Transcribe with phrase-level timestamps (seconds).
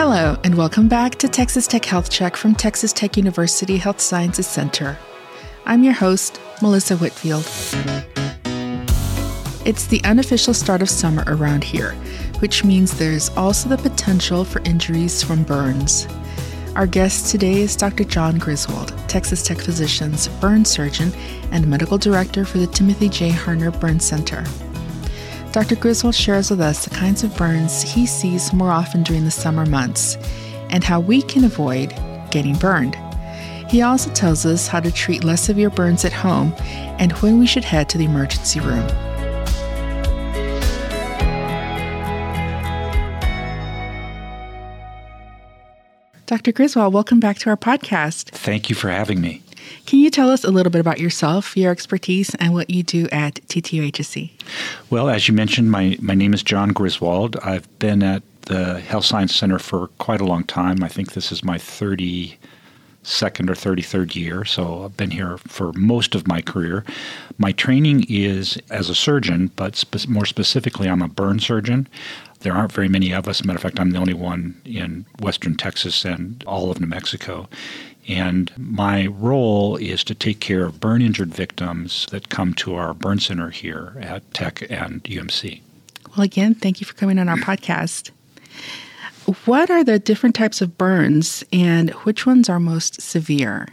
[0.00, 4.46] Hello, and welcome back to Texas Tech Health Check from Texas Tech University Health Sciences
[4.46, 4.96] Center.
[5.66, 7.42] I'm your host, Melissa Whitfield.
[9.66, 11.94] It's the unofficial start of summer around here,
[12.38, 16.06] which means there's also the potential for injuries from burns.
[16.76, 18.04] Our guest today is Dr.
[18.04, 21.12] John Griswold, Texas Tech Physicians burn surgeon
[21.50, 23.30] and medical director for the Timothy J.
[23.30, 24.44] Harnar Burn Center.
[25.52, 25.76] Dr.
[25.76, 29.64] Griswold shares with us the kinds of burns he sees more often during the summer
[29.64, 30.16] months
[30.68, 31.90] and how we can avoid
[32.30, 32.96] getting burned.
[33.70, 36.54] He also tells us how to treat less severe burns at home
[36.98, 38.86] and when we should head to the emergency room.
[46.26, 46.52] Dr.
[46.52, 48.30] Griswold, welcome back to our podcast.
[48.32, 49.42] Thank you for having me.
[49.86, 53.08] Can you tell us a little bit about yourself, your expertise, and what you do
[53.10, 54.30] at TTUHSC?
[54.90, 57.36] Well, as you mentioned, my, my name is John Griswold.
[57.42, 60.82] I've been at the Health Science Center for quite a long time.
[60.82, 62.38] I think this is my 32nd
[63.04, 66.84] or 33rd year, so I've been here for most of my career.
[67.36, 71.88] My training is as a surgeon, but spe- more specifically, I'm a burn surgeon.
[72.40, 73.44] There aren't very many of us.
[73.44, 77.48] Matter of fact, I'm the only one in Western Texas and all of New Mexico.
[78.08, 82.94] And my role is to take care of burn injured victims that come to our
[82.94, 85.60] burn center here at Tech and UMC.
[86.16, 88.10] Well, again, thank you for coming on our podcast.
[89.44, 93.68] What are the different types of burns and which ones are most severe?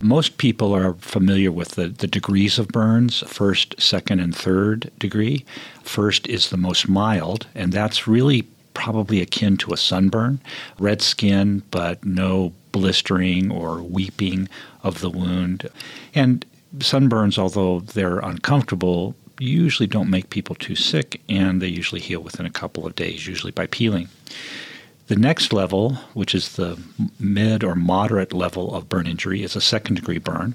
[0.00, 5.44] Most people are familiar with the, the degrees of burns first, second, and third degree.
[5.82, 8.46] First is the most mild, and that's really
[8.78, 10.40] probably akin to a sunburn
[10.78, 14.48] red skin, but no blistering or weeping
[14.84, 15.68] of the wound.
[16.14, 16.46] And
[16.78, 22.46] sunburns, although they're uncomfortable, usually don't make people too sick, and they usually heal within
[22.46, 24.08] a couple of days, usually by peeling.
[25.08, 26.78] The next level, which is the
[27.18, 30.54] mid or moderate level of burn injury, is a second degree burn.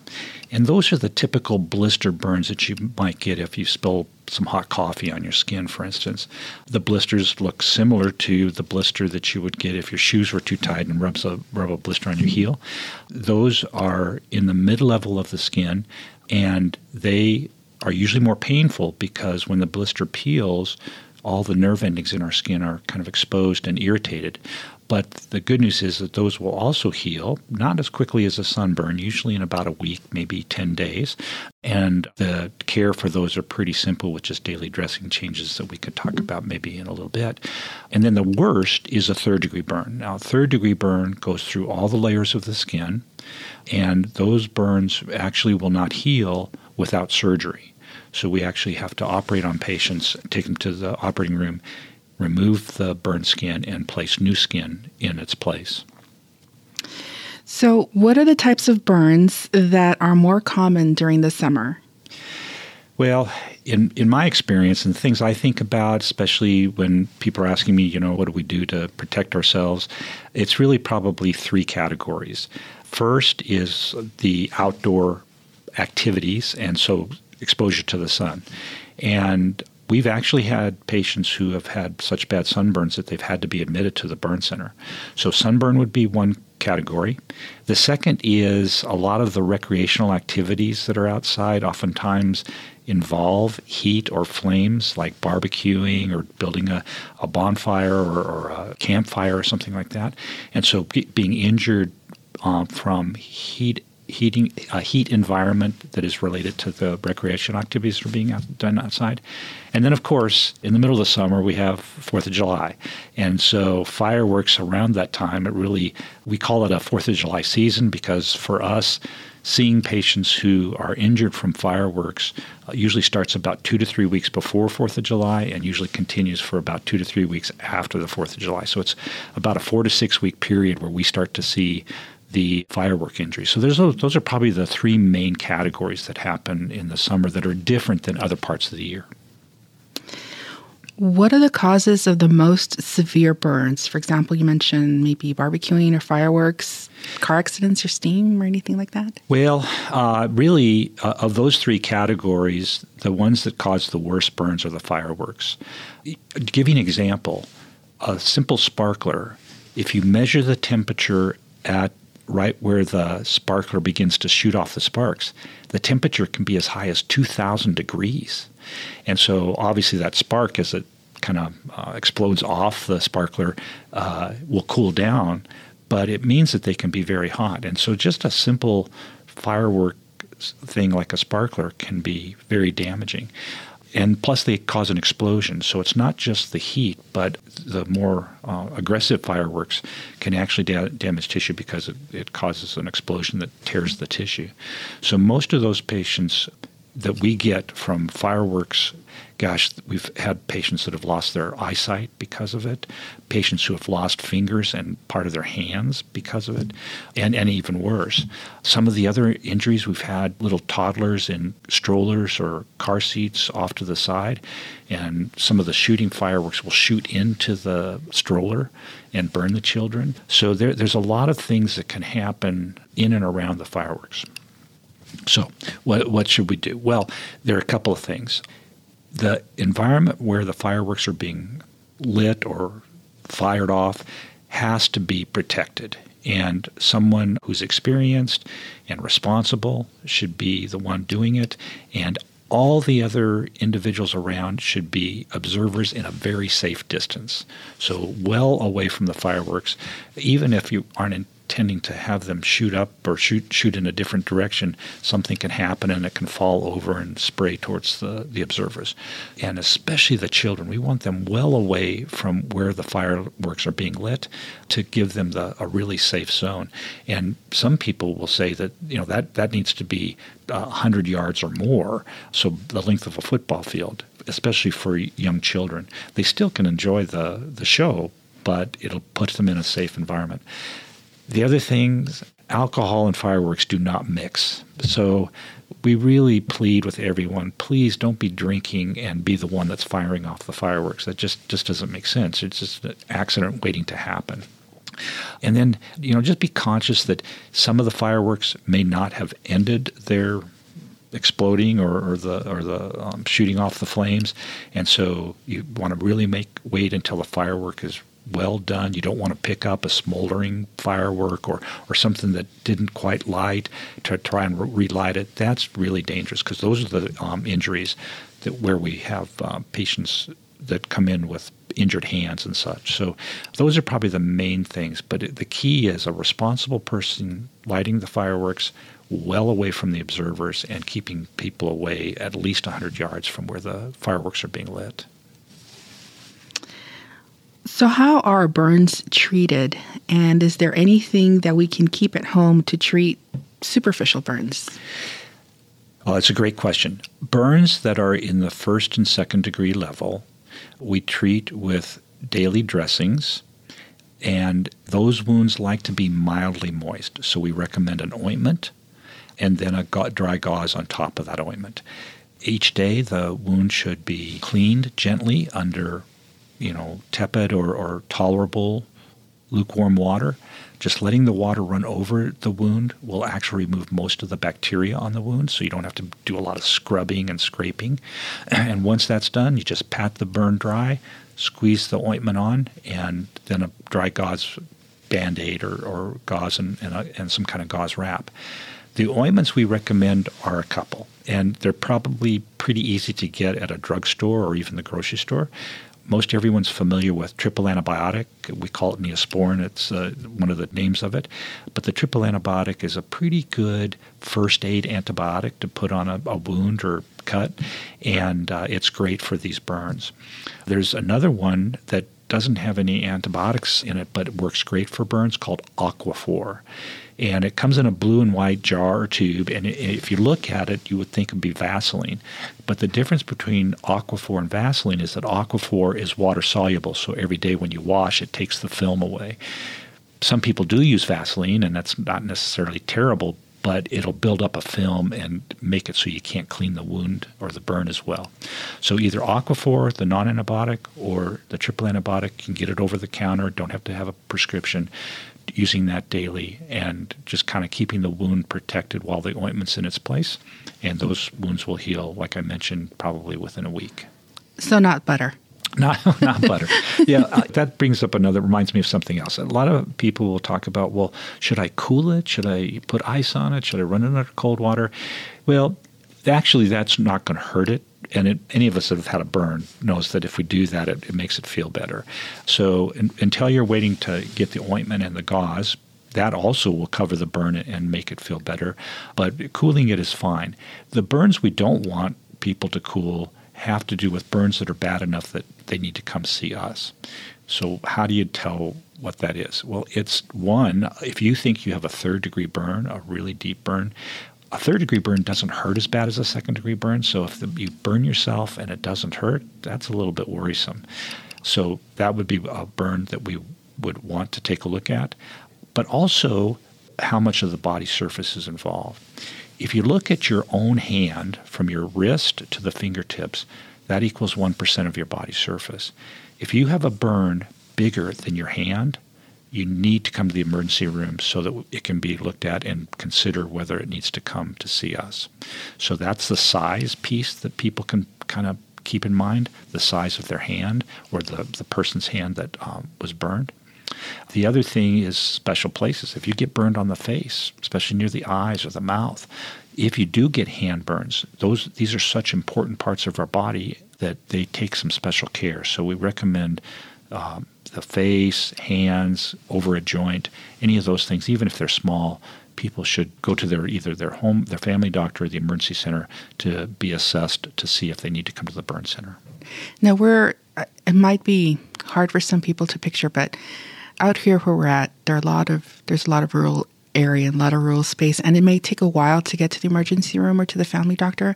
[0.52, 4.46] And those are the typical blister burns that you might get if you spill some
[4.46, 6.28] hot coffee on your skin, for instance.
[6.68, 10.40] The blisters look similar to the blister that you would get if your shoes were
[10.40, 12.60] too tight and rubs a, rub a blister on your heel.
[13.10, 15.84] Those are in the mid level of the skin,
[16.30, 17.50] and they
[17.82, 20.78] are usually more painful because when the blister peels,
[21.24, 24.40] all the nerve endings in our skin are kind of exposed and irritated.
[24.88, 28.44] But the good news is that those will also heal, not as quickly as a
[28.44, 31.16] sunburn, usually in about a week, maybe 10 days.
[31.64, 35.78] And the care for those are pretty simple with just daily dressing changes that we
[35.78, 37.40] could talk about maybe in a little bit.
[37.92, 40.00] And then the worst is a third degree burn.
[40.00, 43.04] Now, third degree burn goes through all the layers of the skin,
[43.72, 47.73] and those burns actually will not heal without surgery.
[48.14, 51.62] So we actually have to operate on patients, take them to the operating room,
[52.20, 55.84] remove the burned skin, and place new skin in its place.
[57.46, 61.80] So, what are the types of burns that are more common during the summer?
[62.98, 63.32] Well,
[63.66, 67.84] in, in my experience and things I think about, especially when people are asking me,
[67.84, 69.90] you know, what do we do to protect ourselves,
[70.34, 72.48] it's really probably three categories.
[72.84, 75.24] First is the outdoor
[75.80, 77.10] activities, and so
[77.44, 78.42] exposure to the sun.
[79.00, 83.48] And we've actually had patients who have had such bad sunburns that they've had to
[83.48, 84.74] be admitted to the burn center.
[85.16, 87.20] So, sunburn would be one category.
[87.66, 92.44] The second is a lot of the recreational activities that are outside oftentimes
[92.88, 96.84] involve heat or flames, like barbecuing or building a,
[97.22, 100.16] a bonfire or, or, a campfire or something like that.
[100.54, 100.84] And so,
[101.14, 101.92] being injured
[102.44, 108.08] uh, from heat heating a heat environment that is related to the recreation activities that
[108.08, 109.22] are being out, done outside.
[109.74, 112.76] And then, of course, in the middle of the summer, we have Fourth of July,
[113.18, 115.48] and so fireworks around that time.
[115.48, 115.94] It really
[116.26, 119.00] we call it a Fourth of July season because for us.
[119.46, 122.32] Seeing patients who are injured from fireworks
[122.70, 126.40] uh, usually starts about two to three weeks before Fourth of July and usually continues
[126.40, 128.64] for about two to three weeks after the Fourth of July.
[128.64, 128.96] So it's
[129.36, 131.84] about a four to six week period where we start to see
[132.34, 133.50] the firework injuries.
[133.50, 137.46] So those those are probably the three main categories that happen in the summer that
[137.46, 139.06] are different than other parts of the year.
[140.98, 143.88] What are the causes of the most severe burns?
[143.88, 146.88] For example, you mentioned maybe barbecuing or fireworks,
[147.20, 149.20] car accidents or steam or anything like that?
[149.28, 154.66] Well, uh, really, uh, of those three categories, the ones that cause the worst burns
[154.66, 155.58] are the fireworks.
[156.36, 157.46] Giving an example,
[158.02, 159.38] a simple sparkler,
[159.76, 161.92] if you measure the temperature at
[162.28, 165.34] right where the sparkler begins to shoot off the sparks,
[165.70, 168.50] the temperature can be as high as 2,000 degrees.
[169.06, 170.86] And so, obviously, that spark, as it
[171.22, 173.56] kind of uh, explodes off the sparkler
[173.94, 175.46] uh, will cool down,
[175.90, 177.66] but it means that they can be very hot.
[177.66, 178.90] And so just a simple
[179.26, 179.96] firework
[180.40, 183.30] thing like a sparkler can be very damaging
[183.94, 185.62] and plus they cause an explosion.
[185.62, 189.82] So it's not just the heat, but the more uh, aggressive fireworks
[190.20, 194.50] can actually da- damage tissue because it, it causes an explosion that tears the tissue.
[195.02, 196.50] So most of those patients
[196.96, 198.94] that we get from fireworks
[199.44, 202.88] gosh, we've had patients that have lost their eyesight because of it,
[203.28, 206.72] patients who have lost fingers and part of their hands because of it,
[207.18, 208.26] and, and even worse.
[208.62, 213.74] Some of the other injuries we've had little toddlers in strollers or car seats off
[213.74, 214.40] to the side,
[214.90, 218.72] and some of the shooting fireworks will shoot into the stroller
[219.12, 220.16] and burn the children.
[220.30, 224.24] So there, there's a lot of things that can happen in and around the fireworks.
[225.28, 225.52] So,
[225.84, 226.78] what, what should we do?
[226.78, 227.10] Well,
[227.44, 228.42] there are a couple of things
[229.14, 231.62] the environment where the fireworks are being
[232.00, 232.82] lit or
[233.24, 234.04] fired off
[234.50, 235.98] has to be protected.
[236.26, 238.48] And someone who's experienced
[238.88, 241.58] and responsible should be the one doing it.
[241.94, 242.18] And
[242.50, 247.46] all the other individuals around should be observers in a very safe distance.
[247.80, 249.76] So, well away from the fireworks,
[250.16, 251.16] even if you aren't
[251.54, 255.52] tending to have them shoot up or shoot shoot in a different direction, something can
[255.52, 258.96] happen and it can fall over and spray towards the, the observers.
[259.40, 263.94] And especially the children, we want them well away from where the fireworks are being
[263.94, 264.28] lit
[264.70, 266.72] to give them the, a really safe zone.
[267.08, 270.18] And some people will say that you know that that needs to be
[270.50, 275.40] uh, 100 yards or more, so the length of a football field, especially for young
[275.40, 275.88] children.
[276.16, 277.28] They still can enjoy the
[277.60, 278.10] the show,
[278.44, 280.42] but it'll put them in a safe environment.
[281.30, 284.64] The other things, alcohol and fireworks do not mix.
[284.82, 285.30] So
[285.84, 290.26] we really plead with everyone please don't be drinking and be the one that's firing
[290.26, 291.06] off the fireworks.
[291.06, 292.44] That just, just doesn't make sense.
[292.44, 294.44] It's just an accident waiting to happen.
[295.42, 299.34] And then, you know, just be conscious that some of the fireworks may not have
[299.46, 300.42] ended their
[301.14, 304.34] exploding or, or the or the um, shooting off the flames,
[304.74, 308.94] and so you want to really make wait until the firework is well done.
[308.94, 313.28] You don't want to pick up a smoldering firework or, or something that didn't quite
[313.28, 313.70] light
[314.04, 315.36] to try and relight it.
[315.36, 317.96] That's really dangerous because those are the um, injuries
[318.42, 322.96] that where we have um, patients that come in with injured hands and such.
[322.96, 323.16] So
[323.58, 325.02] those are probably the main things.
[325.02, 328.72] But the key is a responsible person lighting the fireworks
[329.10, 333.60] well away from the observers and keeping people away at least 100 yards from where
[333.60, 335.06] the fireworks are being lit.
[337.84, 339.78] So, how are burns treated?
[340.08, 343.20] And is there anything that we can keep at home to treat
[343.60, 344.70] superficial burns?
[346.06, 347.02] Oh, that's a great question.
[347.22, 350.24] Burns that are in the first and second degree level,
[350.80, 353.44] we treat with daily dressings,
[354.22, 357.22] and those wounds like to be mildly moist.
[357.22, 358.72] So, we recommend an ointment
[359.38, 361.82] and then a dry gauze on top of that ointment.
[362.44, 366.04] Each day, the wound should be cleaned gently under
[366.64, 368.86] you know, tepid or, or tolerable
[369.52, 370.38] lukewarm water,
[370.80, 374.98] just letting the water run over the wound will actually remove most of the bacteria
[374.98, 378.00] on the wound, so you don't have to do a lot of scrubbing and scraping.
[378.48, 381.00] And once that's done, you just pat the burn dry,
[381.36, 384.58] squeeze the ointment on, and then a dry gauze
[385.10, 388.32] band aid or, or gauze and, and, a, and some kind of gauze wrap.
[388.96, 393.72] The ointments we recommend are a couple, and they're probably pretty easy to get at
[393.72, 395.50] a drugstore or even the grocery store
[396.06, 398.26] most everyone's familiar with triple antibiotic.
[398.54, 399.64] We call it neosporin.
[399.64, 401.28] It's uh, one of the names of it.
[401.74, 406.22] But the triple antibiotic is a pretty good first aid antibiotic to put on a,
[406.26, 407.54] a wound or cut,
[408.02, 410.12] and uh, it's great for these burns.
[410.66, 415.06] There's another one that doesn't have any antibiotics in it, but it works great for
[415.06, 416.62] burns called Aquaphor
[417.20, 419.50] and it comes in a blue and white jar or tube.
[419.50, 422.20] And if you look at it, you would think it'd be Vaseline.
[422.66, 427.38] But the difference between Aquaphor and Vaseline is that Aquaphor is water soluble, so every
[427.38, 429.38] day when you wash, it takes the film away.
[430.22, 434.62] Some people do use Vaseline, and that's not necessarily terrible, but it'll build up a
[434.62, 438.30] film and make it so you can't clean the wound or the burn as well.
[438.82, 443.50] So either Aquaphor, the non-antibiotic, or the triple antibiotic, can get it over the counter.
[443.50, 444.90] Don't have to have a prescription
[445.54, 449.86] using that daily and just kind of keeping the wound protected while the ointment's in
[449.86, 450.38] its place.
[450.82, 454.06] And those wounds will heal, like I mentioned, probably within a week.
[454.58, 455.34] So, not butter.
[455.78, 456.68] Not, not butter.
[457.08, 459.38] yeah, uh, that brings up another, reminds me of something else.
[459.38, 462.28] A lot of people will talk about, well, should I cool it?
[462.28, 463.66] Should I put ice on it?
[463.66, 464.92] Should I run it under cold water?
[465.46, 465.76] Well,
[466.28, 469.22] actually, that's not going to hurt it And it, any of us that have had
[469.22, 472.06] a burn knows that if we do that, it, it makes it feel better.
[472.46, 475.76] So in, until you're waiting to get the ointment and the gauze,
[476.14, 478.76] that also will cover the burn and make it feel better.
[479.16, 480.56] But cooling it is fine.
[480.92, 484.76] The burns we don't want people to cool have to do with burns that are
[484.76, 486.94] bad enough that they need to come see us.
[487.48, 489.64] So, how do you tell what that is?
[489.64, 493.64] Well, it's one, if you think you have a third degree burn, a really deep
[493.64, 493.94] burn,
[494.52, 497.04] a third degree burn doesn't hurt as bad as a second degree burn.
[497.04, 500.86] So, if the, you burn yourself and it doesn't hurt, that's a little bit worrisome.
[501.42, 503.40] So, that would be a burn that we
[503.80, 505.16] would want to take a look at,
[505.74, 506.58] but also
[507.00, 509.02] how much of the body surface is involved.
[509.60, 513.46] If you look at your own hand from your wrist to the fingertips,
[513.88, 515.92] that equals 1% of your body surface.
[516.40, 518.98] If you have a burn bigger than your hand,
[519.52, 522.66] you need to come to the emergency room so that it can be looked at
[522.66, 525.30] and consider whether it needs to come to see us.
[525.78, 530.18] So that's the size piece that people can kind of keep in mind the size
[530.18, 533.52] of their hand or the, the person's hand that um, was burned.
[534.32, 536.16] The other thing is special places.
[536.16, 539.28] If you get burned on the face, especially near the eyes or the mouth,
[539.76, 543.80] if you do get hand burns, those these are such important parts of our body
[544.00, 545.64] that they take some special care.
[545.64, 546.62] So we recommend
[547.12, 550.30] um, the face, hands, over a joint,
[550.62, 552.22] any of those things, even if they're small,
[552.56, 556.08] people should go to their either their home, their family doctor, or the emergency center
[556.40, 559.18] to be assessed to see if they need to come to the burn center.
[559.82, 560.36] Now we're
[560.86, 563.36] it might be hard for some people to picture, but
[564.00, 566.68] out here where we're at, there are a lot of there's a lot of rural
[566.96, 569.52] area and a lot of rural space, and it may take a while to get
[569.52, 571.36] to the emergency room or to the family doctor.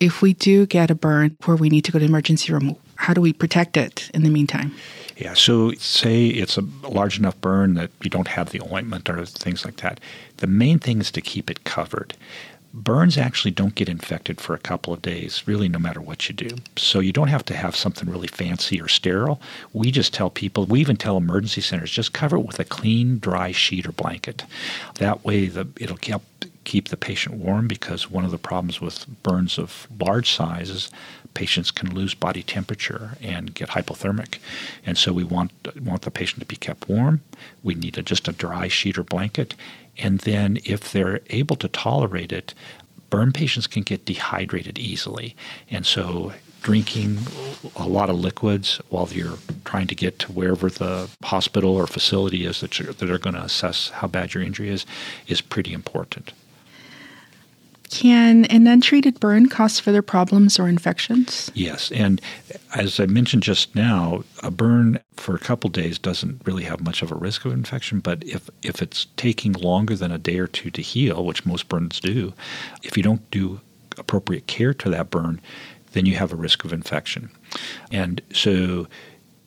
[0.00, 2.76] If we do get a burn where we need to go to the emergency room,
[2.96, 4.74] how do we protect it in the meantime?
[5.16, 9.24] Yeah, so say it's a large enough burn that you don't have the ointment or
[9.26, 9.98] things like that.
[10.36, 12.14] The main thing is to keep it covered
[12.72, 16.34] burns actually don't get infected for a couple of days, really, no matter what you
[16.34, 16.48] do.
[16.76, 19.40] So you don't have to have something really fancy or sterile.
[19.72, 23.18] We just tell people, we even tell emergency centers, just cover it with a clean,
[23.18, 24.44] dry sheet or blanket.
[24.96, 26.20] That way, the, it'll keep,
[26.64, 30.90] keep the patient warm because one of the problems with burns of large size is
[31.38, 34.38] patients can lose body temperature and get hypothermic.
[34.84, 37.20] And so we want want the patient to be kept warm.
[37.62, 39.54] We need a, just a dry sheet or blanket.
[39.98, 42.54] And then if they're able to tolerate it,
[43.08, 45.36] burn patients can get dehydrated easily.
[45.70, 47.18] And so drinking
[47.76, 52.46] a lot of liquids while you're trying to get to wherever the hospital or facility
[52.46, 54.84] is that, that are going to assess how bad your injury is
[55.28, 56.32] is pretty important.
[57.90, 61.50] Can an untreated burn cause further problems or infections?
[61.54, 61.90] Yes.
[61.92, 62.20] And
[62.74, 67.02] as I mentioned just now, a burn for a couple days doesn't really have much
[67.02, 68.00] of a risk of infection.
[68.00, 71.68] But if, if it's taking longer than a day or two to heal, which most
[71.68, 72.32] burns do,
[72.82, 73.60] if you don't do
[73.96, 75.40] appropriate care to that burn,
[75.92, 77.30] then you have a risk of infection.
[77.90, 78.86] And so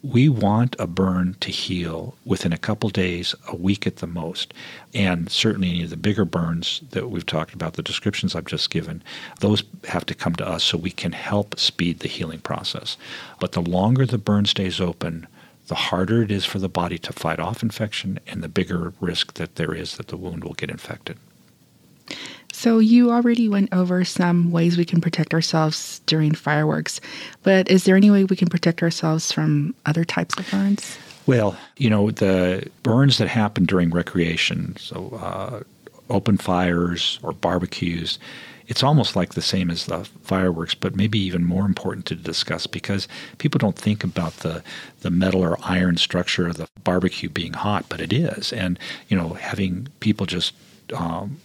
[0.04, 4.54] we want a burn to heal within a couple days, a week at the most.
[4.94, 8.72] And certainly any of the bigger burns that we've talked about, the descriptions I've just
[8.72, 9.04] given,
[9.40, 12.98] those have to come to us so we can help speed the healing process.
[13.40, 15.28] But the longer the burn stays open,
[15.68, 19.36] the harder it is for the body to fight off infection and the bigger risk
[19.36, 21.18] that there is that the wound will get infected.
[22.52, 27.02] So, you already went over some ways we can protect ourselves during fireworks,
[27.44, 30.98] but is there any way we can protect ourselves from other types of burns?
[31.26, 35.64] Well, you know, the burns that happen during recreation, so uh,
[36.10, 38.20] open fires or barbecues,
[38.68, 42.68] it's almost like the same as the fireworks, but maybe even more important to discuss
[42.68, 44.64] because people don't think about the,
[45.02, 48.54] the metal or iron structure of the barbecue being hot, but it is.
[48.54, 48.80] And,
[49.10, 50.54] you know, having people just
[50.94, 51.38] um,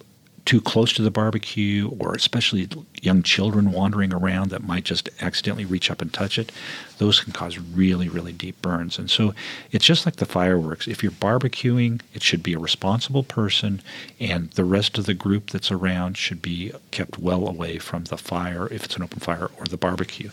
[0.47, 2.69] too close to the barbecue, or especially
[3.07, 6.53] young children wandering around that might just accidentally reach up and touch it,
[6.99, 8.99] those can cause really, really deep burns.
[8.99, 9.35] And so
[9.71, 10.89] it's just like the fireworks.
[10.89, 13.81] If you're barbecuing, it should be a responsible person,
[14.19, 18.19] and the rest of the group that's around should be kept well away from the
[18.19, 20.31] fire, if it's an open fire, or the barbecue.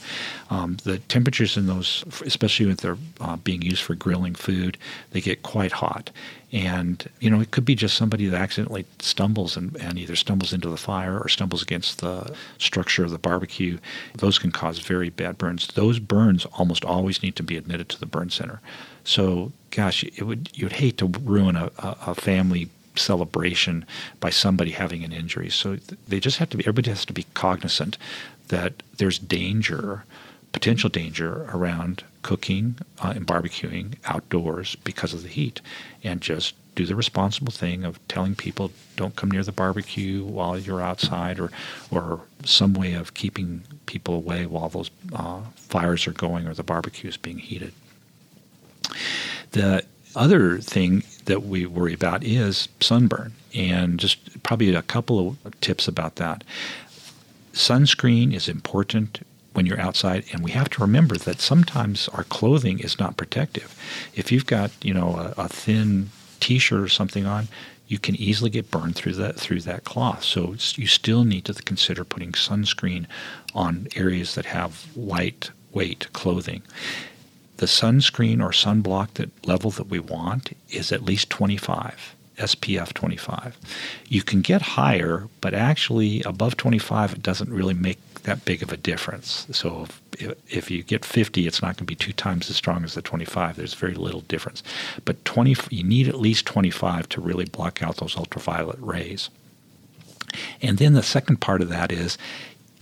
[0.49, 4.77] Um, the temperatures in those, especially if they're uh, being used for grilling food,
[5.11, 6.09] they get quite hot.
[6.53, 10.53] And, you know, it could be just somebody that accidentally stumbles and, and either stumbles
[10.53, 12.31] into the fire or stumbles against the
[12.63, 13.77] structure of the barbecue.
[14.15, 15.67] Those can cause very bad burns.
[15.67, 18.61] Those burns almost always need to be admitted to the burn center.
[19.03, 23.85] So, gosh, it would you'd hate to ruin a, a family celebration
[24.19, 25.49] by somebody having an injury.
[25.49, 25.77] So
[26.07, 27.97] they just have to be, everybody has to be cognizant
[28.49, 30.03] that there's danger,
[30.51, 35.61] potential danger around cooking uh, and barbecuing outdoors because of the heat
[36.03, 40.57] and just do the responsible thing of telling people don't come near the barbecue while
[40.57, 41.51] you're outside or
[41.91, 46.63] or some way of keeping people away while those uh, fires are going or the
[46.63, 47.73] barbecue is being heated.
[49.51, 55.61] The other thing that we worry about is sunburn and just probably a couple of
[55.61, 56.43] tips about that.
[57.53, 62.79] Sunscreen is important when you're outside and we have to remember that sometimes our clothing
[62.79, 63.75] is not protective.
[64.15, 67.47] If you've got, you know, a, a thin t-shirt or something on,
[67.87, 70.23] you can easily get burned through that through that cloth.
[70.23, 73.05] So you still need to consider putting sunscreen
[73.53, 76.63] on areas that have lightweight clothing.
[77.57, 82.15] The sunscreen or sunblock that level that we want is at least 25.
[82.37, 83.57] SPF 25.
[84.07, 88.71] You can get higher, but actually above 25 it doesn't really make that big of
[88.71, 89.47] a difference.
[89.51, 89.87] So
[90.17, 92.93] if, if you get 50, it's not going to be two times as strong as
[92.93, 93.55] the 25.
[93.55, 94.63] There's very little difference.
[95.05, 99.29] But 20, you need at least 25 to really block out those ultraviolet rays.
[100.61, 102.17] And then the second part of that is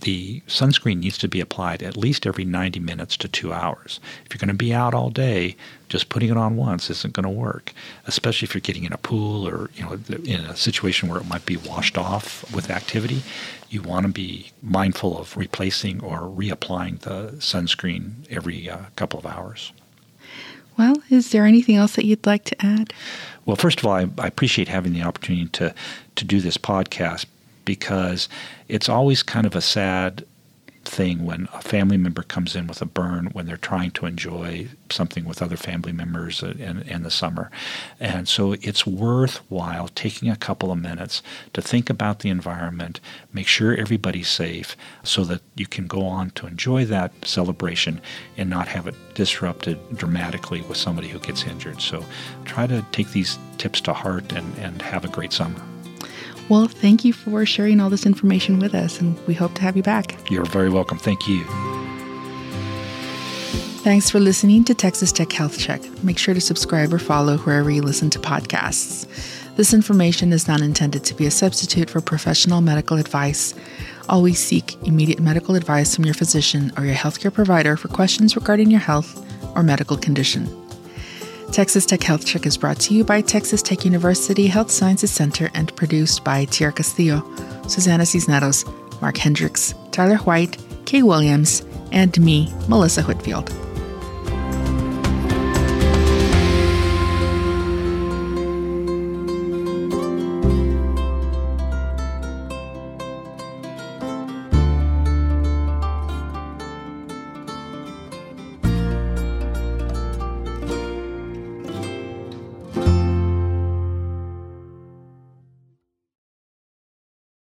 [0.02, 4.00] the sunscreen needs to be applied at least every 90 minutes to two hours.
[4.24, 5.56] If you're going to be out all day,
[5.88, 7.72] just putting it on once isn't going to work,
[8.06, 11.28] especially if you're getting in a pool or you know in a situation where it
[11.28, 13.22] might be washed off with activity.
[13.72, 19.24] You want to be mindful of replacing or reapplying the sunscreen every uh, couple of
[19.24, 19.72] hours.
[20.76, 22.92] Well, is there anything else that you'd like to add?
[23.46, 25.74] Well, first of all, I, I appreciate having the opportunity to
[26.16, 27.24] to do this podcast
[27.64, 28.28] because
[28.68, 30.26] it's always kind of a sad
[30.84, 34.68] thing when a family member comes in with a burn when they're trying to enjoy
[34.90, 37.50] something with other family members in, in the summer.
[38.00, 41.22] And so it's worthwhile taking a couple of minutes
[41.52, 43.00] to think about the environment,
[43.32, 48.00] make sure everybody's safe so that you can go on to enjoy that celebration
[48.36, 51.80] and not have it disrupted dramatically with somebody who gets injured.
[51.80, 52.04] So
[52.44, 55.60] try to take these tips to heart and, and have a great summer.
[56.52, 59.74] Well, thank you for sharing all this information with us, and we hope to have
[59.74, 60.30] you back.
[60.30, 60.98] You're very welcome.
[60.98, 61.44] Thank you.
[63.80, 65.80] Thanks for listening to Texas Tech Health Check.
[66.04, 69.06] Make sure to subscribe or follow wherever you listen to podcasts.
[69.56, 73.54] This information is not intended to be a substitute for professional medical advice.
[74.10, 78.70] Always seek immediate medical advice from your physician or your healthcare provider for questions regarding
[78.70, 80.61] your health or medical condition.
[81.52, 85.50] Texas Tech Health Check is brought to you by Texas Tech University Health Sciences Center
[85.52, 87.22] and produced by Tierra Castillo,
[87.68, 88.64] Susana Cisneros,
[89.02, 91.62] Mark Hendricks, Tyler White, Kay Williams,
[91.92, 93.52] and me, Melissa Whitfield.